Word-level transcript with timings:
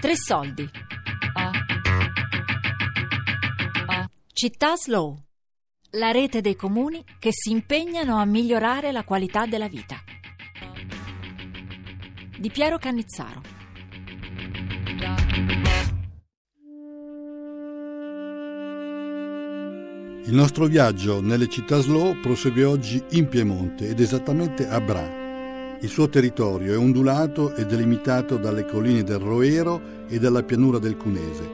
Tre 0.00 0.14
soldi. 0.14 0.68
Città 4.32 4.76
Slow. 4.76 5.18
La 5.92 6.12
rete 6.12 6.40
dei 6.40 6.54
comuni 6.54 7.04
che 7.18 7.30
si 7.32 7.50
impegnano 7.50 8.16
a 8.16 8.24
migliorare 8.24 8.92
la 8.92 9.02
qualità 9.02 9.46
della 9.46 9.66
vita. 9.66 9.96
Di 12.38 12.48
Piero 12.48 12.78
Cannizzaro. 12.78 13.40
Il 20.26 20.34
nostro 20.34 20.66
viaggio 20.66 21.20
nelle 21.20 21.48
città 21.48 21.80
slow 21.80 22.20
prosegue 22.20 22.62
oggi 22.62 23.02
in 23.10 23.26
Piemonte 23.26 23.88
ed 23.88 23.98
esattamente 23.98 24.68
a 24.68 24.80
Bra. 24.80 25.27
Il 25.80 25.88
suo 25.88 26.08
territorio 26.08 26.74
è 26.74 26.76
ondulato 26.76 27.54
e 27.54 27.64
delimitato 27.64 28.36
dalle 28.36 28.64
colline 28.64 29.04
del 29.04 29.20
Roero 29.20 29.80
e 30.08 30.18
dalla 30.18 30.42
pianura 30.42 30.80
del 30.80 30.96
Cunese. 30.96 31.48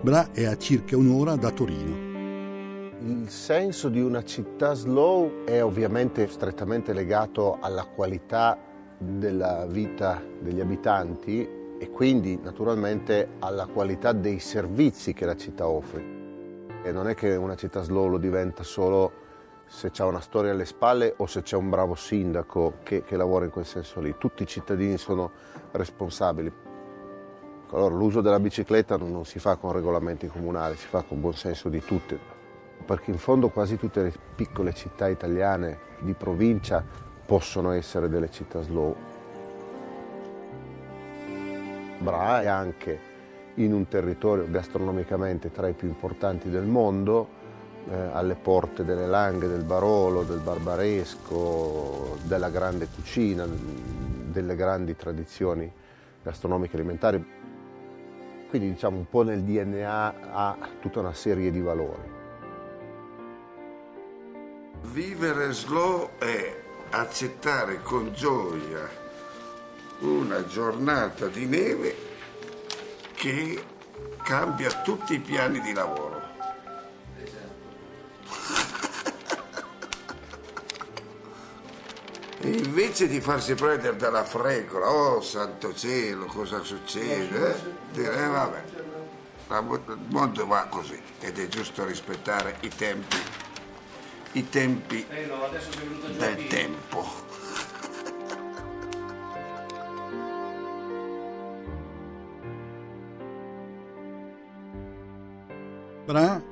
Bra 0.00 0.32
è 0.32 0.44
a 0.44 0.56
circa 0.56 0.96
un'ora 0.96 1.36
da 1.36 1.52
Torino. 1.52 2.08
Il 2.98 3.28
senso 3.28 3.88
di 3.88 4.00
una 4.00 4.24
città 4.24 4.74
slow 4.74 5.44
è 5.44 5.62
ovviamente 5.62 6.26
strettamente 6.26 6.92
legato 6.92 7.58
alla 7.60 7.84
qualità 7.84 8.58
della 8.98 9.64
vita 9.66 10.20
degli 10.40 10.60
abitanti 10.60 11.48
e 11.78 11.90
quindi 11.90 12.40
naturalmente 12.42 13.34
alla 13.38 13.66
qualità 13.66 14.10
dei 14.10 14.40
servizi 14.40 15.12
che 15.12 15.26
la 15.26 15.36
città 15.36 15.68
offre. 15.68 16.18
E 16.82 16.90
non 16.90 17.06
è 17.06 17.14
che 17.14 17.36
una 17.36 17.54
città 17.54 17.82
slow 17.82 18.08
lo 18.08 18.18
diventa 18.18 18.64
solo 18.64 19.28
se 19.70 19.92
c'è 19.92 20.02
una 20.02 20.18
storia 20.20 20.50
alle 20.50 20.64
spalle 20.64 21.14
o 21.18 21.26
se 21.26 21.42
c'è 21.42 21.54
un 21.54 21.70
bravo 21.70 21.94
sindaco 21.94 22.78
che, 22.82 23.04
che 23.04 23.16
lavora 23.16 23.44
in 23.44 23.52
quel 23.52 23.64
senso 23.64 24.00
lì. 24.00 24.16
Tutti 24.18 24.42
i 24.42 24.46
cittadini 24.46 24.98
sono 24.98 25.30
responsabili. 25.70 26.52
Allora, 27.70 27.94
l'uso 27.94 28.20
della 28.20 28.40
bicicletta 28.40 28.96
non, 28.96 29.24
si 29.24 29.38
fa 29.38 29.54
con 29.54 29.70
regolamenti 29.70 30.26
comunali, 30.26 30.74
si 30.74 30.88
fa 30.88 31.02
con 31.02 31.20
buon 31.20 31.34
senso 31.34 31.68
di 31.68 31.84
tutti, 31.84 32.18
perché 32.84 33.12
in 33.12 33.18
fondo 33.18 33.48
quasi 33.50 33.76
tutte 33.78 34.02
le 34.02 34.12
piccole 34.34 34.74
città 34.74 35.08
italiane 35.08 35.78
di 36.00 36.14
provincia 36.14 36.84
possono 37.24 37.70
essere 37.70 38.08
delle 38.08 38.28
città 38.28 38.60
slow. 38.62 38.96
Bra 41.98 42.42
è 42.42 42.48
anche 42.48 42.98
in 43.54 43.72
un 43.72 43.86
territorio 43.86 44.50
gastronomicamente 44.50 45.52
tra 45.52 45.68
i 45.68 45.74
più 45.74 45.86
importanti 45.86 46.50
del 46.50 46.64
mondo, 46.64 47.38
eh, 47.88 47.94
alle 48.12 48.34
porte 48.34 48.84
delle 48.84 49.06
Langhe, 49.06 49.48
del 49.48 49.62
Barolo, 49.62 50.22
del 50.22 50.40
Barbaresco, 50.40 52.18
della 52.22 52.50
grande 52.50 52.88
cucina, 52.94 53.46
delle 53.46 54.54
grandi 54.54 54.96
tradizioni 54.96 55.70
gastronomiche 56.22 56.76
alimentari. 56.76 57.38
Quindi 58.48 58.72
diciamo 58.72 58.96
un 58.96 59.08
po' 59.08 59.22
nel 59.22 59.42
DNA 59.42 60.14
ha 60.32 60.56
tutta 60.80 61.00
una 61.00 61.14
serie 61.14 61.50
di 61.50 61.60
valori. 61.60 62.18
Vivere 64.92 65.52
slow 65.52 66.10
è 66.18 66.58
accettare 66.90 67.80
con 67.80 68.12
gioia 68.12 68.88
una 70.00 70.44
giornata 70.46 71.26
di 71.26 71.46
neve 71.46 71.94
che 73.14 73.62
cambia 74.22 74.70
tutti 74.82 75.14
i 75.14 75.20
piani 75.20 75.60
di 75.60 75.72
lavoro. 75.72 76.19
E 82.42 82.48
invece 82.48 83.06
di 83.06 83.20
farsi 83.20 83.54
prendere 83.54 83.96
dalla 83.96 84.24
fregola, 84.24 84.90
oh 84.90 85.20
santo 85.20 85.74
cielo, 85.74 86.24
cosa 86.24 86.62
succede? 86.62 87.54
Eh? 87.54 87.60
Dire, 87.92 88.16
eh, 88.16 88.28
vabbè, 88.28 88.62
il 89.50 89.98
mondo 90.08 90.46
va 90.46 90.66
così 90.70 90.98
ed 91.20 91.38
è 91.38 91.48
giusto 91.48 91.84
rispettare 91.84 92.56
i 92.60 92.68
tempi, 92.68 93.16
i 94.32 94.48
tempi 94.48 95.04
del 96.16 96.46
tempo. 96.46 97.04
Bra 106.06 106.42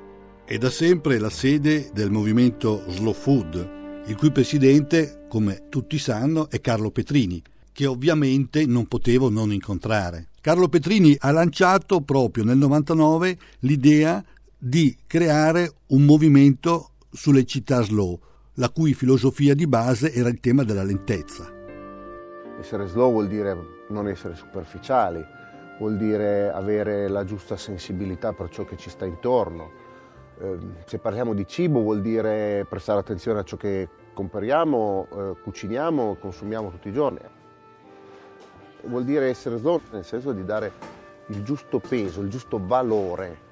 è 0.45 0.57
da 0.59 0.69
sempre 0.69 1.17
la 1.17 1.31
sede 1.31 1.89
del 1.91 2.11
movimento 2.11 2.83
Slow 2.89 3.13
Food, 3.13 3.78
il 4.05 4.15
cui 4.15 4.31
presidente, 4.31 5.25
come 5.27 5.67
tutti 5.69 5.97
sanno, 5.97 6.49
è 6.49 6.59
Carlo 6.61 6.89
Petrini, 6.91 7.41
che 7.71 7.85
ovviamente 7.85 8.65
non 8.65 8.87
potevo 8.87 9.29
non 9.29 9.51
incontrare. 9.53 10.29
Carlo 10.41 10.67
Petrini 10.67 11.15
ha 11.19 11.31
lanciato 11.31 12.01
proprio 12.01 12.43
nel 12.43 12.57
99 12.57 13.37
l'idea 13.59 14.23
di 14.57 14.97
creare 15.05 15.71
un 15.87 16.03
movimento 16.03 16.91
sulle 17.11 17.45
città 17.45 17.81
slow, 17.81 18.19
la 18.55 18.69
cui 18.69 18.93
filosofia 18.93 19.53
di 19.53 19.67
base 19.67 20.13
era 20.13 20.29
il 20.29 20.39
tema 20.39 20.63
della 20.63 20.83
lentezza. 20.83 21.53
Essere 22.59 22.87
slow 22.87 23.11
vuol 23.11 23.27
dire 23.27 23.55
non 23.89 24.07
essere 24.07 24.35
superficiali, 24.35 25.23
vuol 25.79 25.95
dire 25.95 26.51
avere 26.51 27.07
la 27.07 27.23
giusta 27.23 27.55
sensibilità 27.55 28.33
per 28.33 28.49
ciò 28.49 28.65
che 28.65 28.75
ci 28.75 28.89
sta 28.89 29.05
intorno. 29.05 29.78
Eh, 30.41 30.57
se 30.85 30.99
parliamo 30.99 31.33
di 31.33 31.45
cibo 31.45 31.81
vuol 31.81 31.99
dire 32.01 32.65
prestare 32.69 32.99
attenzione 32.99 33.39
a 33.39 33.43
ciò 33.43 33.57
che 33.57 33.89
compriamo, 34.13 35.07
eh, 35.11 35.41
cuciniamo, 35.43 36.15
consumiamo 36.15 36.69
tutti 36.71 36.87
i 36.87 36.93
giorni. 36.93 37.19
Vuol 38.83 39.03
dire 39.03 39.27
essere 39.27 39.57
slow 39.57 39.81
nel 39.91 40.05
senso 40.05 40.31
di 40.31 40.45
dare 40.45 40.71
il 41.27 41.43
giusto 41.43 41.79
peso, 41.79 42.21
il 42.21 42.29
giusto 42.29 42.57
valore 42.65 43.47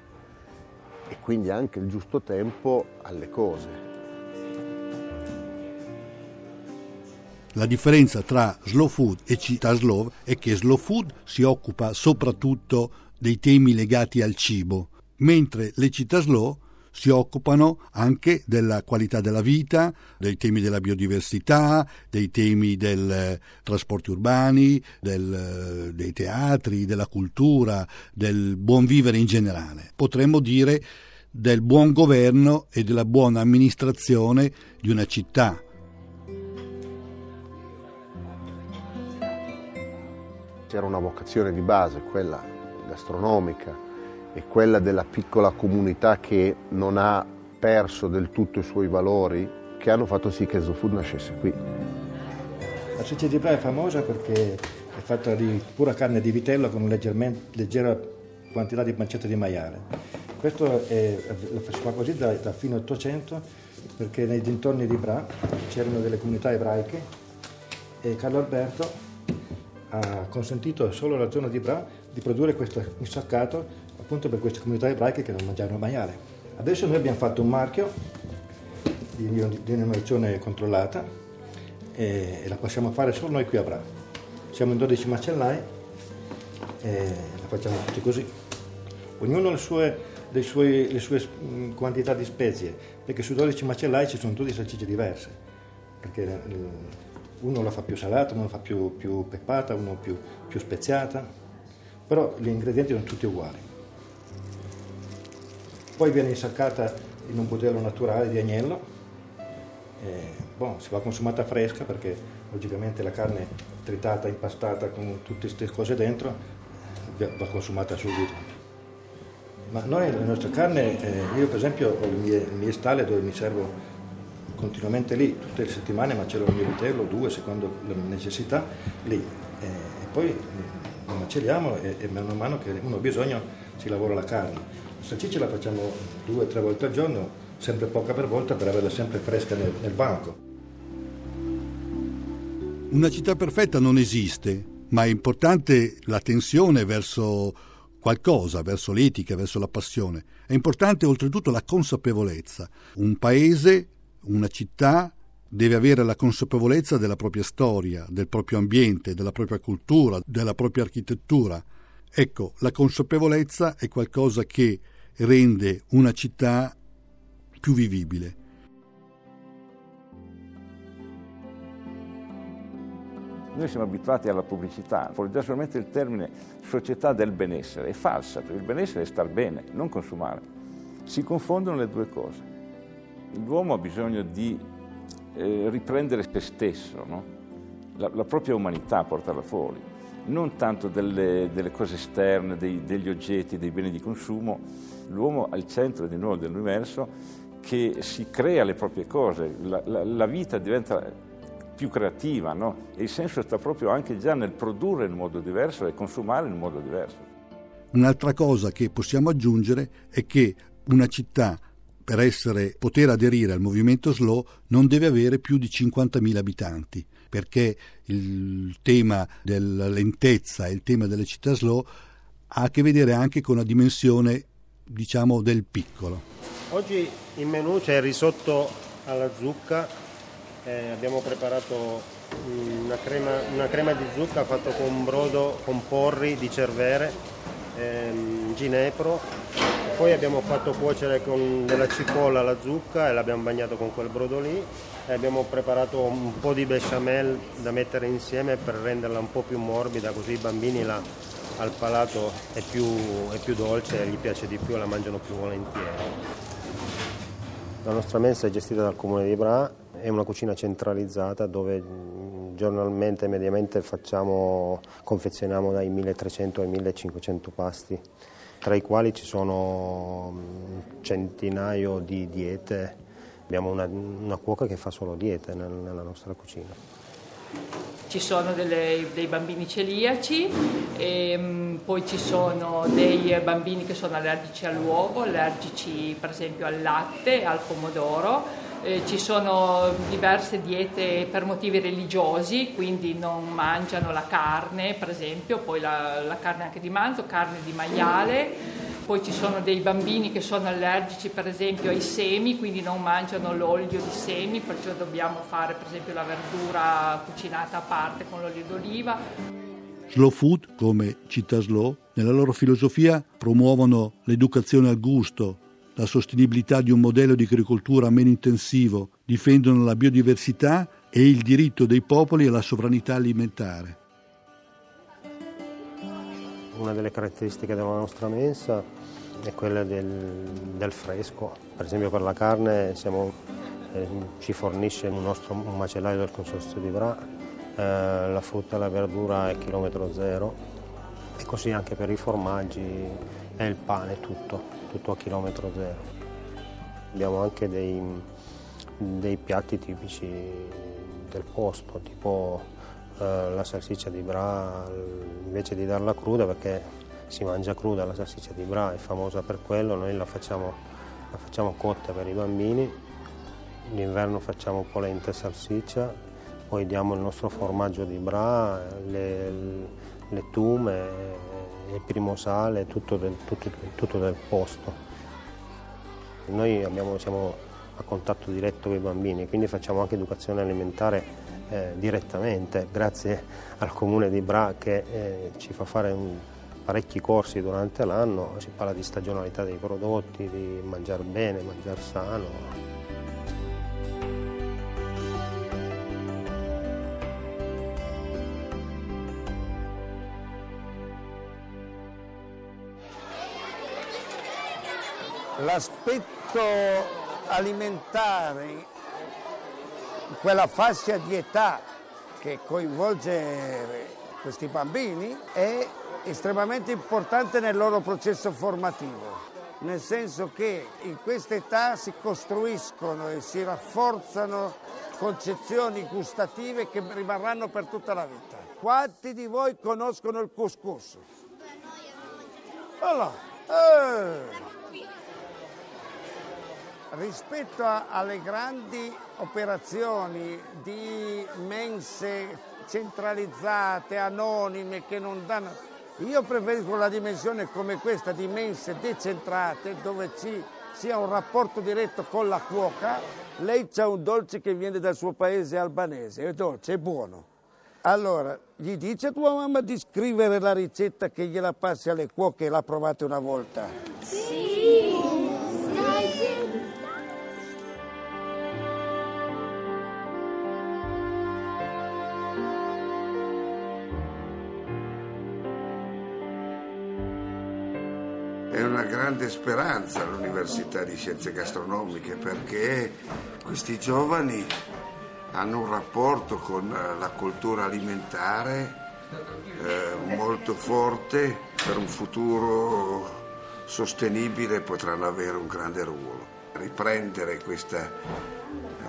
e 1.08 1.18
quindi 1.20 1.50
anche 1.50 1.78
il 1.78 1.88
giusto 1.88 2.22
tempo 2.22 2.86
alle 3.02 3.28
cose. 3.28 3.86
La 7.52 7.66
differenza 7.66 8.22
tra 8.22 8.56
slow 8.64 8.88
food 8.88 9.18
e 9.26 9.36
città 9.36 9.74
slow 9.74 10.10
è 10.24 10.38
che 10.38 10.54
slow 10.54 10.78
food 10.78 11.12
si 11.24 11.42
occupa 11.42 11.92
soprattutto 11.92 12.90
dei 13.18 13.38
temi 13.38 13.74
legati 13.74 14.22
al 14.22 14.34
cibo, 14.34 14.88
mentre 15.16 15.72
le 15.74 15.90
città 15.90 16.20
slow 16.20 16.56
si 16.98 17.10
occupano 17.10 17.78
anche 17.92 18.42
della 18.44 18.82
qualità 18.82 19.20
della 19.20 19.40
vita, 19.40 19.94
dei 20.18 20.36
temi 20.36 20.60
della 20.60 20.80
biodiversità, 20.80 21.86
dei 22.10 22.30
temi 22.30 22.76
dei 22.76 23.10
eh, 23.10 23.40
trasporti 23.62 24.10
urbani, 24.10 24.82
del, 25.00 25.32
eh, 25.32 25.94
dei 25.94 26.12
teatri, 26.12 26.86
della 26.86 27.06
cultura, 27.06 27.86
del 28.12 28.56
buon 28.56 28.84
vivere 28.84 29.16
in 29.16 29.26
generale. 29.26 29.90
Potremmo 29.94 30.40
dire 30.40 30.82
del 31.30 31.62
buon 31.62 31.92
governo 31.92 32.66
e 32.70 32.82
della 32.82 33.04
buona 33.04 33.40
amministrazione 33.40 34.50
di 34.80 34.90
una 34.90 35.04
città 35.04 35.62
C'era 40.66 40.84
una 40.84 40.98
vocazione 40.98 41.50
di 41.54 41.62
base, 41.62 42.02
quella 42.10 42.44
gastronomica 42.86 43.87
e 44.38 44.44
quella 44.46 44.78
della 44.78 45.04
piccola 45.04 45.50
comunità 45.50 46.20
che 46.20 46.54
non 46.68 46.96
ha 46.96 47.26
perso 47.58 48.06
del 48.06 48.30
tutto 48.30 48.60
i 48.60 48.62
suoi 48.62 48.86
valori, 48.86 49.50
che 49.78 49.90
hanno 49.90 50.06
fatto 50.06 50.30
sì 50.30 50.46
che 50.46 50.60
Zofood 50.60 50.92
nascesse 50.92 51.32
qui. 51.40 51.52
La 52.96 53.02
ciccia 53.02 53.26
di 53.26 53.36
Bra 53.38 53.50
è 53.50 53.56
famosa 53.56 54.00
perché 54.02 54.54
è 54.54 55.00
fatta 55.02 55.34
di 55.34 55.60
pura 55.74 55.92
carne 55.92 56.20
di 56.20 56.30
vitello 56.30 56.68
con 56.68 56.82
una 56.82 56.96
leggera 57.52 57.98
quantità 58.52 58.84
di 58.84 58.92
pancetta 58.92 59.26
di 59.26 59.34
maiale. 59.34 59.80
Questo 60.38 60.86
è, 60.86 61.16
si 61.72 61.80
fa 61.80 61.90
così 61.90 62.16
da, 62.16 62.32
da 62.34 62.52
fine 62.52 62.76
800 62.76 63.40
perché 63.96 64.24
nei 64.24 64.40
dintorni 64.40 64.86
di 64.86 64.96
Bra 64.96 65.26
c'erano 65.68 65.98
delle 65.98 66.18
comunità 66.18 66.52
ebraiche 66.52 67.02
e 68.02 68.14
Carlo 68.14 68.38
Alberto 68.38 69.06
ha 69.88 70.26
consentito 70.28 70.92
solo 70.92 71.16
alla 71.16 71.30
zona 71.30 71.48
di 71.48 71.58
Bra 71.58 71.84
di 72.12 72.20
produrre 72.20 72.54
questo 72.54 72.84
insaccato 72.98 73.86
appunto 74.00 74.28
per 74.28 74.38
queste 74.38 74.60
comunità 74.60 74.88
ebraiche 74.88 75.22
che 75.22 75.32
non 75.32 75.44
mangiavano 75.44 75.78
maiale. 75.78 76.36
Adesso 76.56 76.86
noi 76.86 76.96
abbiamo 76.96 77.16
fatto 77.16 77.42
un 77.42 77.48
marchio 77.48 77.92
di 79.16 79.28
denominazione 79.64 80.38
controllata 80.38 81.04
e, 81.94 82.44
la 82.46 82.56
possiamo 82.56 82.90
fare 82.92 83.12
solo 83.12 83.32
noi 83.32 83.44
qui 83.44 83.58
a 83.58 83.62
Bra. 83.62 83.80
Siamo 84.50 84.72
in 84.72 84.78
12 84.78 85.08
macellai 85.08 85.58
e 86.82 87.14
la 87.40 87.46
facciamo 87.46 87.76
tutti 87.86 88.00
così. 88.00 88.26
Ognuno 89.18 89.48
ha 89.48 89.50
le 89.52 89.56
sue, 89.56 89.98
le 90.30 90.42
sue, 90.42 90.86
le 90.90 91.00
sue 91.00 91.20
mm, 91.42 91.72
quantità 91.72 92.14
di 92.14 92.24
spezie, 92.24 92.74
perché 93.04 93.22
su 93.22 93.34
12 93.34 93.64
macellai 93.64 94.08
ci 94.08 94.16
sono 94.16 94.32
tutte 94.32 94.52
salsicce 94.52 94.86
diverse. 94.86 95.28
Perché 96.00 96.22
eh, 96.22 96.40
uno 97.40 97.62
la 97.62 97.70
fa 97.70 97.82
più 97.82 97.96
salata, 97.96 98.34
uno 98.34 98.44
la 98.44 98.48
fa 98.48 98.58
più, 98.58 98.96
più 98.96 99.26
peppata, 99.28 99.74
uno 99.74 99.96
più, 100.00 100.16
più 100.46 100.60
speziata, 100.60 101.26
però 102.06 102.34
gli 102.38 102.48
ingredienti 102.48 102.92
sono 102.92 103.04
tutti 103.04 103.26
uguali. 103.26 103.67
Poi 105.98 106.12
viene 106.12 106.28
insaccata 106.28 106.94
in 107.28 107.36
un 107.40 107.48
budello 107.48 107.80
naturale 107.80 108.28
di 108.28 108.38
agnello, 108.38 108.80
e, 110.00 110.30
bon, 110.56 110.80
si 110.80 110.90
va 110.90 111.00
consumata 111.00 111.42
fresca 111.42 111.82
perché 111.82 112.16
logicamente 112.52 113.02
la 113.02 113.10
carne 113.10 113.48
tritata, 113.82 114.28
impastata 114.28 114.90
con 114.90 115.22
tutte 115.24 115.48
queste 115.48 115.68
cose 115.68 115.96
dentro 115.96 116.32
va 117.16 117.46
consumata 117.48 117.96
subito. 117.96 118.32
Ma 119.70 119.82
noi 119.86 120.12
la 120.12 120.20
nostra 120.20 120.50
carne, 120.50 121.02
eh, 121.02 121.36
io 121.36 121.48
per 121.48 121.56
esempio 121.56 121.98
ho 122.00 122.06
le 122.06 122.16
mie, 122.16 122.38
le 122.48 122.54
mie 122.54 122.70
stalle 122.70 123.04
dove 123.04 123.20
mi 123.20 123.32
servo 123.32 123.68
continuamente 124.54 125.16
lì, 125.16 125.36
tutte 125.36 125.64
le 125.64 125.68
settimane 125.68 126.14
macello 126.14 126.44
il 126.46 126.54
mio 126.54 126.66
vitello, 126.66 127.02
due 127.02 127.28
secondo 127.28 127.78
la 127.88 127.94
necessità, 127.94 128.64
lì. 129.02 129.16
Eh, 129.16 129.66
e 129.66 130.06
poi 130.12 130.32
lo 131.06 131.14
macelliamo 131.14 131.76
e, 131.78 131.96
e 131.98 132.06
man 132.06 132.28
mano 132.36 132.60
che 132.60 132.70
uno 132.80 132.94
ha 132.94 133.00
bisogno 133.00 133.40
si 133.74 133.88
lavora 133.88 134.14
la 134.14 134.22
carne. 134.22 134.86
La 134.98 135.04
salsiccia 135.04 135.38
la 135.38 135.48
facciamo 135.48 135.92
due 136.26 136.44
o 136.44 136.46
tre 136.46 136.60
volte 136.60 136.86
al 136.86 136.92
giorno, 136.92 137.28
sempre 137.58 137.86
poca 137.86 138.12
per 138.12 138.26
volta 138.26 138.54
per 138.54 138.68
averla 138.68 138.90
sempre 138.90 139.18
fresca 139.18 139.54
nel, 139.54 139.72
nel 139.80 139.92
banco. 139.92 140.36
Una 142.90 143.10
città 143.10 143.36
perfetta 143.36 143.78
non 143.78 143.98
esiste, 143.98 144.64
ma 144.88 145.04
è 145.04 145.08
importante 145.08 145.98
la 146.02 146.20
tensione 146.20 146.84
verso 146.84 147.54
qualcosa, 148.00 148.62
verso 148.62 148.92
l'etica, 148.92 149.36
verso 149.36 149.58
la 149.58 149.68
passione. 149.68 150.24
È 150.46 150.54
importante 150.54 151.06
oltretutto 151.06 151.50
la 151.50 151.62
consapevolezza. 151.62 152.68
Un 152.94 153.16
paese, 153.16 153.88
una 154.22 154.48
città 154.48 155.12
deve 155.48 155.74
avere 155.74 156.02
la 156.04 156.16
consapevolezza 156.16 156.96
della 156.96 157.16
propria 157.16 157.42
storia, 157.42 158.06
del 158.08 158.28
proprio 158.28 158.58
ambiente, 158.58 159.14
della 159.14 159.32
propria 159.32 159.58
cultura, 159.58 160.20
della 160.24 160.54
propria 160.54 160.84
architettura. 160.84 161.62
Ecco, 162.10 162.54
la 162.58 162.70
consapevolezza 162.70 163.76
è 163.76 163.88
qualcosa 163.88 164.44
che 164.44 164.80
rende 165.18 165.82
una 165.90 166.12
città 166.12 166.74
più 167.60 167.74
vivibile. 167.74 168.36
Noi 173.54 173.66
siamo 173.66 173.86
abituati 173.86 174.28
alla 174.28 174.44
pubblicità, 174.44 175.12
già 175.32 175.42
solamente 175.42 175.78
il 175.78 175.90
termine 175.90 176.30
società 176.62 177.12
del 177.12 177.32
benessere 177.32 177.88
è 177.88 177.92
falsa, 177.92 178.40
perché 178.40 178.56
il 178.56 178.62
benessere 178.62 179.02
è 179.02 179.04
star 179.04 179.28
bene, 179.28 179.64
non 179.72 179.88
consumare. 179.88 180.40
Si 181.02 181.24
confondono 181.24 181.76
le 181.76 181.88
due 181.88 182.08
cose. 182.08 182.40
L'uomo 183.44 183.74
ha 183.74 183.78
bisogno 183.78 184.22
di 184.22 184.56
eh, 185.34 185.68
riprendere 185.70 186.22
se 186.22 186.38
stesso, 186.38 187.04
no? 187.04 187.24
la, 187.96 188.08
la, 188.12 188.24
propria 188.24 188.54
umanità, 188.54 189.02
portarla 189.02 189.42
fuori, 189.42 189.80
non 190.28 190.56
tanto 190.56 190.88
delle, 190.88 191.50
delle 191.52 191.70
cose 191.70 191.94
esterne, 191.94 192.56
dei, 192.56 192.84
degli 192.84 193.08
oggetti, 193.08 193.58
dei 193.58 193.70
beni 193.70 193.90
di 193.90 194.00
consumo. 194.00 194.60
L'uomo 195.08 195.48
al 195.50 195.66
centro 195.66 196.06
di 196.06 196.16
nuovo 196.16 196.36
dell'universo 196.36 197.08
che 197.60 197.96
si 198.00 198.28
crea 198.30 198.64
le 198.64 198.74
proprie 198.74 199.06
cose, 199.06 199.56
la, 199.62 199.82
la, 199.84 200.04
la 200.04 200.26
vita 200.26 200.58
diventa 200.58 201.26
più 201.74 201.88
creativa, 201.88 202.52
no? 202.52 202.88
E 202.96 203.02
il 203.02 203.08
senso 203.08 203.42
sta 203.42 203.58
proprio 203.58 203.90
anche 203.90 204.18
già 204.18 204.34
nel 204.34 204.52
produrre 204.52 205.06
in 205.06 205.12
modo 205.12 205.40
diverso 205.40 205.86
e 205.86 205.94
consumare 205.94 206.48
in 206.48 206.58
modo 206.58 206.80
diverso. 206.80 207.16
Un'altra 207.92 208.34
cosa 208.34 208.70
che 208.70 208.90
possiamo 208.90 209.30
aggiungere 209.30 209.90
è 210.10 210.26
che 210.26 210.54
una 210.86 211.06
città 211.06 211.58
per 212.08 212.20
essere, 212.20 212.74
poter 212.78 213.10
aderire 213.10 213.52
al 213.52 213.60
movimento 213.60 214.12
slow 214.12 214.42
non 214.68 214.86
deve 214.86 215.06
avere 215.06 215.38
più 215.38 215.58
di 215.58 215.66
50.000 215.66 216.36
abitanti, 216.36 217.04
perché 217.28 217.76
il 218.04 218.76
tema 218.82 219.26
della 219.42 219.88
lentezza 219.88 220.66
e 220.66 220.72
il 220.72 220.82
tema 220.82 221.06
delle 221.06 221.24
città 221.24 221.54
slow 221.54 221.84
ha 222.48 222.62
a 222.62 222.70
che 222.70 222.82
vedere 222.82 223.12
anche 223.12 223.40
con 223.40 223.56
la 223.56 223.62
dimensione, 223.62 224.44
diciamo, 224.84 225.42
del 225.42 225.64
piccolo. 225.64 226.20
Oggi 226.70 227.08
in 227.36 227.48
menù 227.48 227.80
c'è 227.80 227.96
il 227.96 228.02
risotto 228.02 228.70
alla 229.04 229.30
zucca. 229.36 229.86
Eh, 230.64 230.90
abbiamo 230.90 231.20
preparato 231.20 232.16
una 232.46 232.96
crema, 233.02 233.40
una 233.54 233.68
crema, 233.68 233.92
di 233.92 234.04
zucca 234.14 234.44
fatta 234.44 234.70
con 234.70 235.04
brodo 235.04 235.60
con 235.64 235.86
porri 235.86 236.36
di 236.36 236.50
cervere, 236.50 237.12
ehm, 237.76 238.54
ginepro, 238.54 239.20
poi 239.96 240.12
abbiamo 240.12 240.40
fatto 240.40 240.72
cuocere 240.72 241.22
con 241.22 241.66
della 241.66 241.88
cipolla 241.88 242.42
la 242.42 242.56
zucca 242.60 243.08
e 243.08 243.12
l'abbiamo 243.12 243.42
bagnato 243.42 243.76
con 243.76 243.92
quel 243.94 244.08
brodo 244.08 244.40
lì 244.40 244.62
abbiamo 245.14 245.44
preparato 245.44 246.00
un 246.00 246.38
po' 246.38 246.52
di 246.52 246.66
bechamel 246.66 247.38
da 247.62 247.70
mettere 247.70 248.06
insieme 248.06 248.56
per 248.56 248.74
renderla 248.74 249.18
un 249.18 249.30
po' 249.30 249.42
più 249.42 249.58
morbida 249.58 250.12
così 250.12 250.32
i 250.32 250.36
bambini 250.36 250.82
la, 250.82 251.00
al 251.58 251.70
palato 251.78 252.30
è 252.52 252.60
più, 252.60 252.84
è 253.30 253.38
più 253.38 253.54
dolce, 253.54 254.06
gli 254.06 254.16
piace 254.16 254.46
di 254.46 254.58
più 254.58 254.74
e 254.74 254.78
la 254.78 254.86
mangiano 254.86 255.18
più 255.18 255.34
volentieri. 255.34 255.86
La 257.84 257.92
nostra 257.92 258.18
mensa 258.18 258.46
è 258.46 258.50
gestita 258.50 258.82
dal 258.82 258.96
comune 258.96 259.24
di 259.24 259.34
Bra, 259.34 259.70
è 259.98 260.08
una 260.08 260.24
cucina 260.24 260.54
centralizzata 260.54 261.46
dove 261.46 261.82
giornalmente 262.54 263.28
mediamente 263.28 263.80
facciamo, 263.82 264.80
confezioniamo 265.04 265.72
dai 265.72 265.88
1300 265.88 266.60
ai 266.60 266.68
1500 266.68 267.50
pasti, 267.50 267.98
tra 268.58 268.74
i 268.74 268.82
quali 268.82 269.14
ci 269.14 269.24
sono 269.24 270.38
centinaio 271.00 271.98
di 272.00 272.28
diete. 272.28 273.06
Abbiamo 273.48 273.70
una, 273.70 273.86
una 273.86 274.36
cuoca 274.36 274.66
che 274.66 274.76
fa 274.76 274.90
solo 274.90 275.14
diete 275.14 275.54
nella 275.54 276.02
nostra 276.02 276.34
cucina 276.34 276.98
ci 278.08 278.20
sono 278.20 278.52
delle, 278.52 279.06
dei 279.14 279.26
bambini 279.26 279.66
celiaci, 279.66 280.50
e, 280.96 281.36
um, 281.36 281.80
poi 281.84 282.06
ci 282.06 282.18
sono 282.18 282.84
dei 282.88 283.38
bambini 283.42 283.84
che 283.84 283.94
sono 283.94 284.16
allergici 284.16 284.66
all'uovo, 284.66 285.22
allergici 285.22 286.16
per 286.18 286.30
esempio 286.30 286.66
al 286.66 286.80
latte, 286.82 287.44
al 287.44 287.60
pomodoro. 287.66 288.66
Eh, 288.82 289.02
ci 289.06 289.18
sono 289.18 289.92
diverse 290.08 290.62
diete 290.62 291.26
per 291.30 291.44
motivi 291.44 291.80
religiosi, 291.80 292.72
quindi 292.74 293.14
non 293.14 293.48
mangiano 293.48 294.12
la 294.12 294.24
carne, 294.26 294.94
per 294.94 295.10
esempio, 295.10 295.58
poi 295.58 295.80
la, 295.80 296.22
la 296.22 296.38
carne 296.38 296.64
anche 296.64 296.80
di 296.80 296.88
manzo, 296.88 297.24
carne 297.26 297.58
di 297.64 297.72
maiale 297.72 298.86
poi 299.08 299.24
ci 299.24 299.32
sono 299.32 299.62
dei 299.62 299.80
bambini 299.80 300.30
che 300.30 300.42
sono 300.42 300.68
allergici 300.68 301.30
per 301.30 301.46
esempio 301.46 301.88
ai 301.88 302.02
semi, 302.02 302.58
quindi 302.58 302.82
non 302.82 303.00
mangiano 303.00 303.56
l'olio 303.56 303.88
di 303.88 304.10
semi, 304.10 304.60
perciò 304.60 304.92
dobbiamo 304.92 305.40
fare 305.40 305.72
per 305.72 305.86
esempio 305.86 306.12
la 306.12 306.24
verdura 306.24 307.24
cucinata 307.24 307.78
a 307.78 307.80
parte 307.80 308.26
con 308.28 308.42
l'olio 308.42 308.62
d'oliva. 308.68 309.18
Slow 310.10 310.28
Food, 310.28 310.74
come 310.76 311.20
Città 311.26 311.58
Slow, 311.58 311.96
nella 312.16 312.32
loro 312.32 312.52
filosofia 312.52 313.24
promuovono 313.38 314.12
l'educazione 314.24 314.90
al 314.90 315.00
gusto, 315.00 315.56
la 315.94 316.04
sostenibilità 316.04 316.82
di 316.82 316.90
un 316.90 317.00
modello 317.00 317.34
di 317.34 317.44
agricoltura 317.44 318.10
meno 318.10 318.28
intensivo, 318.28 319.08
difendono 319.24 319.84
la 319.84 319.96
biodiversità 319.96 320.86
e 321.08 321.26
il 321.26 321.40
diritto 321.40 321.86
dei 321.86 322.02
popoli 322.02 322.46
alla 322.46 322.60
sovranità 322.60 323.14
alimentare. 323.14 324.07
Una 326.78 326.92
delle 326.92 327.10
caratteristiche 327.10 327.74
della 327.74 327.88
nostra 327.88 328.28
mensa 328.28 328.80
è 329.42 329.52
quella 329.52 329.82
del, 329.82 330.48
del 330.76 330.92
fresco. 330.92 331.52
Per 331.76 331.84
esempio 331.84 332.08
per 332.08 332.22
la 332.22 332.32
carne 332.32 332.94
siamo, 332.94 333.32
eh, 333.94 334.06
ci 334.38 334.52
fornisce 334.52 335.08
un 335.08 335.20
nostro 335.20 335.54
macellaio 335.54 336.18
del 336.18 336.30
Consorzio 336.30 336.80
di 336.80 336.88
Bra, 336.88 337.18
eh, 337.18 338.30
la 338.30 338.40
frutta 338.40 338.76
e 338.76 338.78
la 338.78 338.88
verdura 338.88 339.50
è 339.50 339.58
chilometro 339.58 340.12
zero 340.12 340.54
e 341.36 341.44
così 341.44 341.72
anche 341.72 341.96
per 341.96 342.10
i 342.10 342.16
formaggi 342.16 343.08
e 343.56 343.66
il 343.66 343.74
pane 343.74 344.20
tutto, 344.20 344.62
tutto 344.92 345.10
a 345.10 345.16
chilometro 345.16 345.72
zero. 345.74 345.96
Abbiamo 347.12 347.42
anche 347.42 347.68
dei, 347.68 348.00
dei 348.96 349.36
piatti 349.36 349.80
tipici 349.80 350.28
del 351.28 351.42
posto, 351.42 351.98
tipo 352.04 352.76
eh, 353.18 353.50
la 353.54 353.64
salsiccia 353.64 354.10
di 354.10 354.20
Bra 354.22 354.84
invece 355.44 355.74
di 355.74 355.86
darla 355.86 356.14
cruda 356.14 356.46
perché 356.46 356.82
si 357.26 357.44
mangia 357.44 357.74
cruda 357.74 358.04
la 358.04 358.14
salsiccia 358.14 358.52
di 358.54 358.64
Bra, 358.64 358.92
è 358.92 358.96
famosa 358.96 359.42
per 359.42 359.58
quello, 359.64 359.94
noi 359.94 360.16
la 360.16 360.24
facciamo, 360.24 360.72
la 361.30 361.36
facciamo 361.36 361.74
cotta 361.76 362.12
per 362.12 362.26
i 362.26 362.32
bambini, 362.32 362.90
d'inverno 363.90 364.40
facciamo 364.40 364.84
polenta 364.90 365.30
e 365.30 365.34
salsiccia, 365.34 366.12
poi 366.68 366.86
diamo 366.86 367.14
il 367.14 367.20
nostro 367.20 367.48
formaggio 367.48 368.04
di 368.04 368.16
Bra, 368.16 368.82
le, 369.06 369.50
le 370.28 370.44
tume, 370.50 371.06
il 371.92 372.02
primo 372.06 372.36
sale, 372.36 372.86
tutto 372.86 373.16
del, 373.16 373.36
tutto, 373.46 373.70
tutto 373.94 374.18
del 374.18 374.36
posto. 374.48 375.06
Noi 376.46 376.82
abbiamo, 376.82 377.18
siamo 377.18 377.54
a 377.98 378.02
contatto 378.02 378.50
diretto 378.50 378.88
con 378.88 378.96
i 378.96 379.00
bambini, 379.00 379.48
quindi 379.48 379.66
facciamo 379.66 380.00
anche 380.00 380.14
educazione 380.14 380.62
alimentare 380.62 381.22
eh, 381.70 381.92
direttamente 381.96 382.86
grazie 382.90 383.42
al 383.78 383.92
comune 383.92 384.30
di 384.30 384.40
Bra 384.40 384.74
che 384.78 385.04
eh, 385.10 385.50
ci 385.58 385.72
fa 385.72 385.84
fare 385.84 386.10
un, 386.12 386.36
parecchi 386.88 387.20
corsi 387.20 387.60
durante 387.60 388.06
l'anno, 388.06 388.54
si 388.56 388.70
parla 388.74 388.94
di 388.94 389.02
stagionalità 389.02 389.62
dei 389.62 389.76
prodotti, 389.76 390.48
di 390.48 390.80
mangiare 390.82 391.22
bene, 391.22 391.60
mangiare 391.60 392.00
sano. 392.00 392.46
L'aspetto 405.58 407.17
alimentare 407.48 408.86
quella 410.40 410.66
fascia 410.66 411.16
di 411.16 411.34
età 411.34 411.80
che 412.38 412.60
coinvolge 412.64 414.16
questi 414.42 414.66
bambini 414.66 415.36
è 415.52 415.86
estremamente 416.24 416.92
importante 416.92 417.60
nel 417.60 417.76
loro 417.76 418.00
processo 418.00 418.52
formativo, 418.52 419.36
nel 419.78 420.00
senso 420.00 420.50
che 420.54 420.86
in 421.02 421.18
questa 421.22 421.54
età 421.54 421.96
si 421.96 422.12
costruiscono 422.20 423.28
e 423.30 423.40
si 423.40 423.62
rafforzano 423.62 424.74
concezioni 425.18 426.06
gustative 426.06 426.88
che 426.88 427.02
rimarranno 427.12 427.68
per 427.68 427.86
tutta 427.86 428.14
la 428.14 428.26
vita. 428.26 428.56
Quanti 428.78 429.34
di 429.34 429.46
voi 429.46 429.76
conoscono 429.80 430.40
il 430.40 430.50
couscous? 430.54 431.16
Allora, 433.00 433.32
eh. 433.66 434.47
Rispetto 437.18 437.84
alle 437.84 438.40
grandi 438.42 439.12
operazioni 439.38 440.60
di 440.84 441.44
mense 441.66 442.58
centralizzate, 442.86 444.16
anonime, 444.16 445.04
che 445.04 445.18
non 445.18 445.44
danno... 445.44 445.68
Io 446.18 446.42
preferisco 446.42 446.94
la 446.94 447.08
dimensione 447.08 447.68
come 447.70 447.96
questa 447.96 448.30
di 448.30 448.46
mense 448.46 448.96
decentrate, 449.00 449.96
dove 450.00 450.30
ci 450.38 450.62
sia 450.92 451.18
un 451.18 451.28
rapporto 451.28 451.80
diretto 451.80 452.22
con 452.22 452.48
la 452.48 452.60
cuoca. 452.60 453.18
Lei 453.58 453.88
c'ha 453.88 454.06
un 454.06 454.22
dolce 454.22 454.60
che 454.60 454.74
viene 454.74 455.00
dal 455.00 455.16
suo 455.16 455.32
paese 455.32 455.76
albanese, 455.76 456.46
è 456.46 456.52
dolce, 456.52 456.94
è 456.94 456.98
buono. 456.98 457.44
Allora, 458.02 458.56
gli 458.76 458.96
dice 458.96 459.28
a 459.28 459.32
tua 459.32 459.54
mamma 459.54 459.80
di 459.80 459.98
scrivere 459.98 460.60
la 460.60 460.72
ricetta 460.72 461.30
che 461.30 461.46
gliela 461.46 461.72
passi 461.72 462.10
alle 462.10 462.28
cuoche 462.32 462.66
e 462.66 462.68
l'ha 462.68 462.82
provata 462.82 463.24
una 463.24 463.40
volta? 463.40 463.88
Sì! 464.20 465.16
È 465.94 466.67
una 478.88 479.02
grande 479.02 479.50
speranza 479.50 480.24
l'Università 480.24 481.04
di 481.04 481.14
Scienze 481.14 481.52
Gastronomiche 481.52 482.36
perché 482.36 483.12
questi 483.62 483.98
giovani 484.00 484.66
hanno 485.52 485.80
un 485.80 485.90
rapporto 485.90 486.56
con 486.56 486.88
la 486.88 487.28
cultura 487.28 487.84
alimentare 487.84 489.06
eh, 489.82 490.34
molto 490.34 490.74
forte, 490.74 491.56
per 491.84 491.98
un 491.98 492.06
futuro 492.06 493.84
sostenibile 493.84 494.80
potranno 494.80 495.26
avere 495.26 495.56
un 495.56 495.66
grande 495.66 496.04
ruolo. 496.04 496.56
Riprendere 496.72 497.58
questa, 497.62 498.10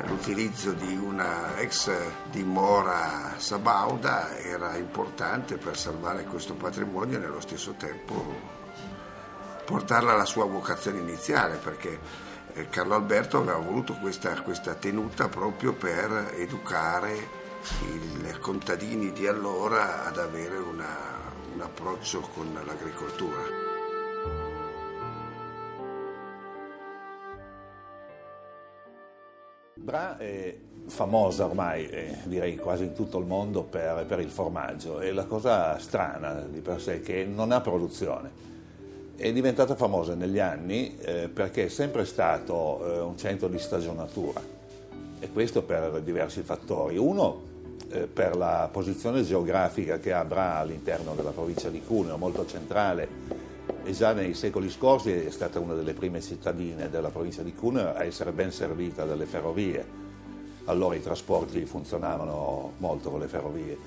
l'utilizzo 0.07 0.73
di 0.73 0.95
una 0.95 1.57
ex 1.57 1.91
dimora 2.31 3.33
sabauda 3.37 4.37
era 4.37 4.75
importante 4.75 5.57
per 5.57 5.77
salvare 5.77 6.23
questo 6.23 6.53
patrimonio 6.53 7.17
e 7.17 7.21
nello 7.21 7.41
stesso 7.41 7.73
tempo 7.77 8.58
portarla 9.69 10.13
alla 10.13 10.25
sua 10.25 10.45
vocazione 10.45 10.97
iniziale 10.97 11.57
perché 11.57 11.99
eh, 12.53 12.69
Carlo 12.69 12.95
Alberto 12.95 13.37
aveva 13.37 13.59
voluto 13.59 13.93
questa, 13.93 14.41
questa 14.41 14.73
tenuta 14.73 15.27
proprio 15.27 15.73
per 15.73 16.33
educare 16.37 17.37
i 17.83 18.39
contadini 18.39 19.11
di 19.11 19.27
allora 19.27 20.05
ad 20.05 20.17
avere 20.17 20.57
una, 20.57 20.87
un 21.53 21.61
approccio 21.61 22.21
con 22.33 22.51
l'agricoltura. 22.65 23.67
Bra 29.75 30.17
è 30.17 30.57
famosa 30.87 31.45
ormai, 31.45 31.87
eh, 31.89 32.17
direi 32.23 32.55
quasi 32.55 32.85
in 32.85 32.93
tutto 32.93 33.19
il 33.19 33.27
mondo, 33.27 33.61
per, 33.61 34.03
per 34.07 34.19
il 34.19 34.31
formaggio 34.31 34.99
e 34.99 35.11
la 35.11 35.25
cosa 35.25 35.77
strana 35.77 36.41
di 36.41 36.59
per 36.61 36.81
sé 36.81 36.95
è 36.95 37.01
che 37.01 37.23
non 37.23 37.51
ha 37.51 37.61
produzione 37.61 38.49
è 39.19 39.33
diventata 39.33 39.75
famosa 39.75 40.15
negli 40.15 40.39
anni 40.39 40.95
eh, 40.97 41.27
perché 41.27 41.65
è 41.65 41.67
sempre 41.67 42.05
stato 42.05 42.85
eh, 42.85 42.99
un 42.99 43.17
centro 43.17 43.49
di 43.49 43.59
stagionatura 43.59 44.41
e 45.19 45.29
questo 45.33 45.61
per 45.61 46.01
diversi 46.01 46.41
fattori. 46.41 46.97
Uno 46.97 47.41
eh, 47.89 48.07
per 48.07 48.37
la 48.37 48.69
posizione 48.71 49.23
geografica 49.23 49.99
che 49.99 50.15
Bra 50.25 50.55
all'interno 50.55 51.15
della 51.15 51.31
provincia 51.31 51.67
di 51.67 51.81
Cuneo, 51.81 52.15
molto 52.15 52.45
centrale 52.45 53.09
e 53.83 53.91
già 53.91 54.13
nei 54.13 54.33
secoli 54.35 54.69
scorsi 54.69 55.11
è 55.11 55.29
stata 55.31 55.59
una 55.59 55.73
delle 55.73 55.93
prime 55.93 56.21
cittadine 56.21 56.89
della 56.89 57.09
provincia 57.09 57.41
di 57.41 57.53
Cuneo 57.53 57.93
a 57.93 58.05
essere 58.05 58.31
ben 58.31 58.53
servita 58.53 59.03
dalle 59.03 59.25
ferrovie. 59.25 59.85
Allora 60.65 60.95
i 60.95 61.01
trasporti 61.01 61.65
funzionavano 61.65 62.71
molto 62.77 63.09
con 63.09 63.19
le 63.19 63.27
ferrovie, 63.27 63.77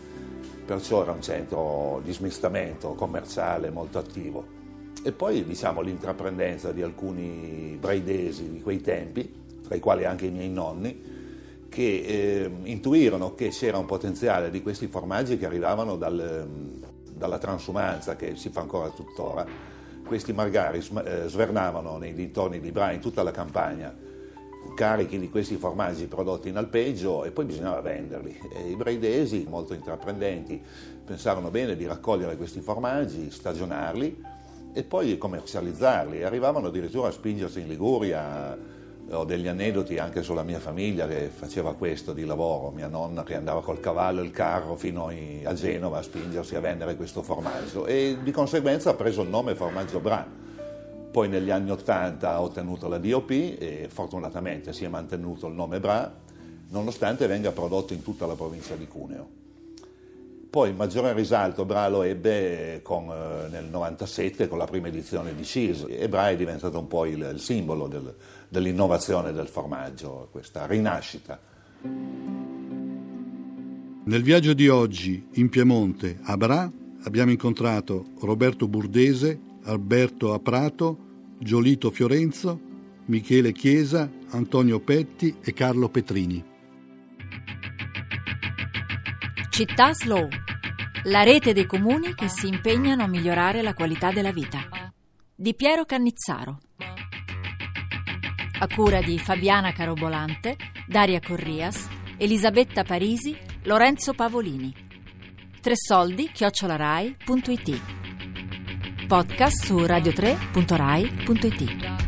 perciò 0.67 1.01
era 1.01 1.13
un 1.13 1.23
centro 1.23 2.03
di 2.05 2.13
smistamento 2.13 2.93
commerciale 2.93 3.71
molto 3.71 3.97
attivo. 3.97 4.61
E 5.05 5.11
poi 5.11 5.45
diciamo 5.45 5.81
l'intraprendenza 5.81 6.71
di 6.71 6.81
alcuni 6.81 7.77
braidesi 7.79 8.49
di 8.49 8.63
quei 8.63 8.81
tempi, 8.81 9.41
tra 9.65 9.75
i 9.75 9.81
quali 9.81 10.05
anche 10.05 10.27
i 10.27 10.31
miei 10.31 10.49
nonni, 10.49 11.11
che 11.69 12.05
eh, 12.07 12.51
intuirono 12.65 13.35
che 13.35 13.49
c'era 13.49 13.79
un 13.79 13.87
potenziale 13.87 14.49
di 14.51 14.63
questi 14.63 14.87
formaggi 14.87 15.39
che 15.39 15.47
arrivavano 15.47 15.97
dal, 15.97 16.47
dalla 17.13 17.39
transumanza, 17.39 18.15
che 18.15 18.37
si 18.37 18.51
fa 18.51 18.61
ancora 18.61 18.91
tuttora. 18.91 19.45
Questi 20.07 20.33
margari 20.33 20.79
eh, 20.79 21.25
svernavano 21.27 21.97
nei 21.97 22.15
dintorni 22.15 22.61
di 22.61 22.71
Bra 22.71 22.93
in 22.93 23.01
tutta 23.01 23.25
la 23.25 23.33
campagna, 23.33 23.93
carichi 24.77 25.19
di 25.19 25.29
questi 25.29 25.57
formaggi 25.57 26.07
prodotti 26.07 26.49
in 26.49 26.57
alpeggio 26.57 27.25
e 27.25 27.33
poi 27.33 27.47
bisognava 27.47 27.81
venderli. 27.81 28.39
E 28.55 28.71
I 28.71 28.77
braidesi, 28.77 29.47
molto 29.49 29.75
intraprendenti, 29.75 30.63
pensarono 31.05 31.51
bene 31.51 31.75
di 31.75 31.87
raccogliere 31.87 32.37
questi 32.37 32.61
formaggi, 32.61 33.33
stagionarli 33.33 34.41
e 34.73 34.83
poi 34.83 35.19
commercializzarli. 35.19 36.23
Arrivavano 36.23 36.69
addirittura 36.69 37.09
a 37.09 37.13
spingersi 37.13 37.61
in 37.61 37.69
Liguria. 37.69 38.81
Ho 39.11 39.25
degli 39.25 39.49
aneddoti 39.49 39.99
anche 39.99 40.23
sulla 40.23 40.43
mia 40.43 40.61
famiglia 40.61 41.07
che 41.07 41.29
faceva 41.29 41.75
questo 41.75 42.13
di 42.13 42.25
lavoro, 42.25 42.71
mia 42.71 42.87
nonna 42.87 43.25
che 43.25 43.35
andava 43.35 43.61
col 43.61 43.81
cavallo 43.81 44.21
e 44.23 44.25
il 44.25 44.31
carro 44.31 44.77
fino 44.77 45.09
a 45.09 45.53
Genova 45.55 45.99
a 45.99 46.03
spingersi 46.03 46.55
a 46.55 46.61
vendere 46.61 46.97
questo 46.97 47.21
formaggio 47.21 47.85
e 47.85 48.19
di 48.23 48.31
conseguenza 48.31 48.91
ha 48.91 48.95
preso 48.95 49.23
il 49.23 49.29
nome 49.29 49.55
formaggio 49.55 50.01
Bra. 50.01 50.27
Poi 51.11 51.29
negli 51.29 51.51
anni 51.51 51.71
Ottanta 51.71 52.31
ha 52.31 52.41
ottenuto 52.41 52.89
la 52.89 52.97
DOP 52.97 53.31
e 53.31 53.89
fortunatamente 53.93 54.73
si 54.73 54.85
è 54.85 54.89
mantenuto 54.89 55.47
il 55.47 55.55
nome 55.55 55.79
Bra, 55.79 56.11
nonostante 56.69 57.27
venga 57.27 57.51
prodotto 57.51 57.93
in 57.93 58.03
tutta 58.03 58.25
la 58.25 58.35
provincia 58.35 58.77
di 58.77 58.87
Cuneo. 58.87 59.42
Poi 60.53 60.69
il 60.69 60.77
maggiore 60.77 61.15
risalto 61.15 61.65
Bra 61.65 61.89
lo 61.89 62.03
ebbe 62.03 62.81
con, 62.83 63.09
eh, 63.09 63.49
nel 63.49 63.65
97 63.71 64.49
con 64.49 64.59
la 64.59 64.67
prima 64.67 64.89
edizione 64.89 65.35
di 65.35 65.45
CIS 65.45 65.87
e 65.89 66.11
Bra 66.11 66.29
è 66.29 66.37
diventato 66.37 66.79
un 66.79 66.87
po' 66.89 67.07
il, 67.07 67.27
il 67.33 67.41
simbolo 67.41 67.89
del, 67.89 68.15
dell'innovazione 68.51 69.33
del 69.33 69.49
formaggio, 69.49 70.29
questa 70.31 70.67
rinascita. 70.67 71.41
Nel 74.05 74.23
viaggio 74.23 74.53
di 74.53 74.69
oggi 74.69 75.27
in 75.37 75.49
Piemonte 75.49 76.19
a 76.25 76.37
Bra 76.37 76.71
abbiamo 77.05 77.31
incontrato 77.31 78.09
Roberto 78.21 78.69
Burdese, 78.69 79.41
Alberto 79.63 80.35
Aprato, 80.35 80.99
Giolito 81.39 81.91
Fiorenzo, 81.91 82.61
Michele 83.07 83.53
Chiesa, 83.53 84.07
Antonio 84.33 84.81
Petti 84.81 85.35
e 85.41 85.55
Carlo 85.55 85.89
Petrini. 85.89 86.52
Città 89.53 89.93
Slow, 89.93 90.29
la 91.05 91.23
rete 91.25 91.53
dei 91.53 91.67
comuni 91.67 92.15
che 92.15 92.27
si 92.27 92.49
impegnano 92.49 93.03
a 93.03 93.07
migliorare 93.07 93.61
la 93.61 93.75
qualità 93.75 94.11
della 94.11 94.33
vita. 94.33 94.67
Di 95.35 95.55
Piero 95.55 95.85
Cannizzaro. 95.85 96.59
A 98.61 98.67
cura 98.75 99.03
di 99.03 99.19
Fabiana 99.19 99.73
Carobolante, 99.73 100.57
Daria 100.87 101.21
Corrias, 101.21 101.87
Elisabetta 102.17 102.83
Parisi, 102.83 103.37
Lorenzo 103.65 104.15
Pavolini. 104.15 104.75
Tre 105.61 105.75
soldi 105.77 106.31
chiocciolarai.it 106.33 107.81
Podcast 109.07 109.67
su 109.67 109.81
radio3.rai.it 109.81 112.02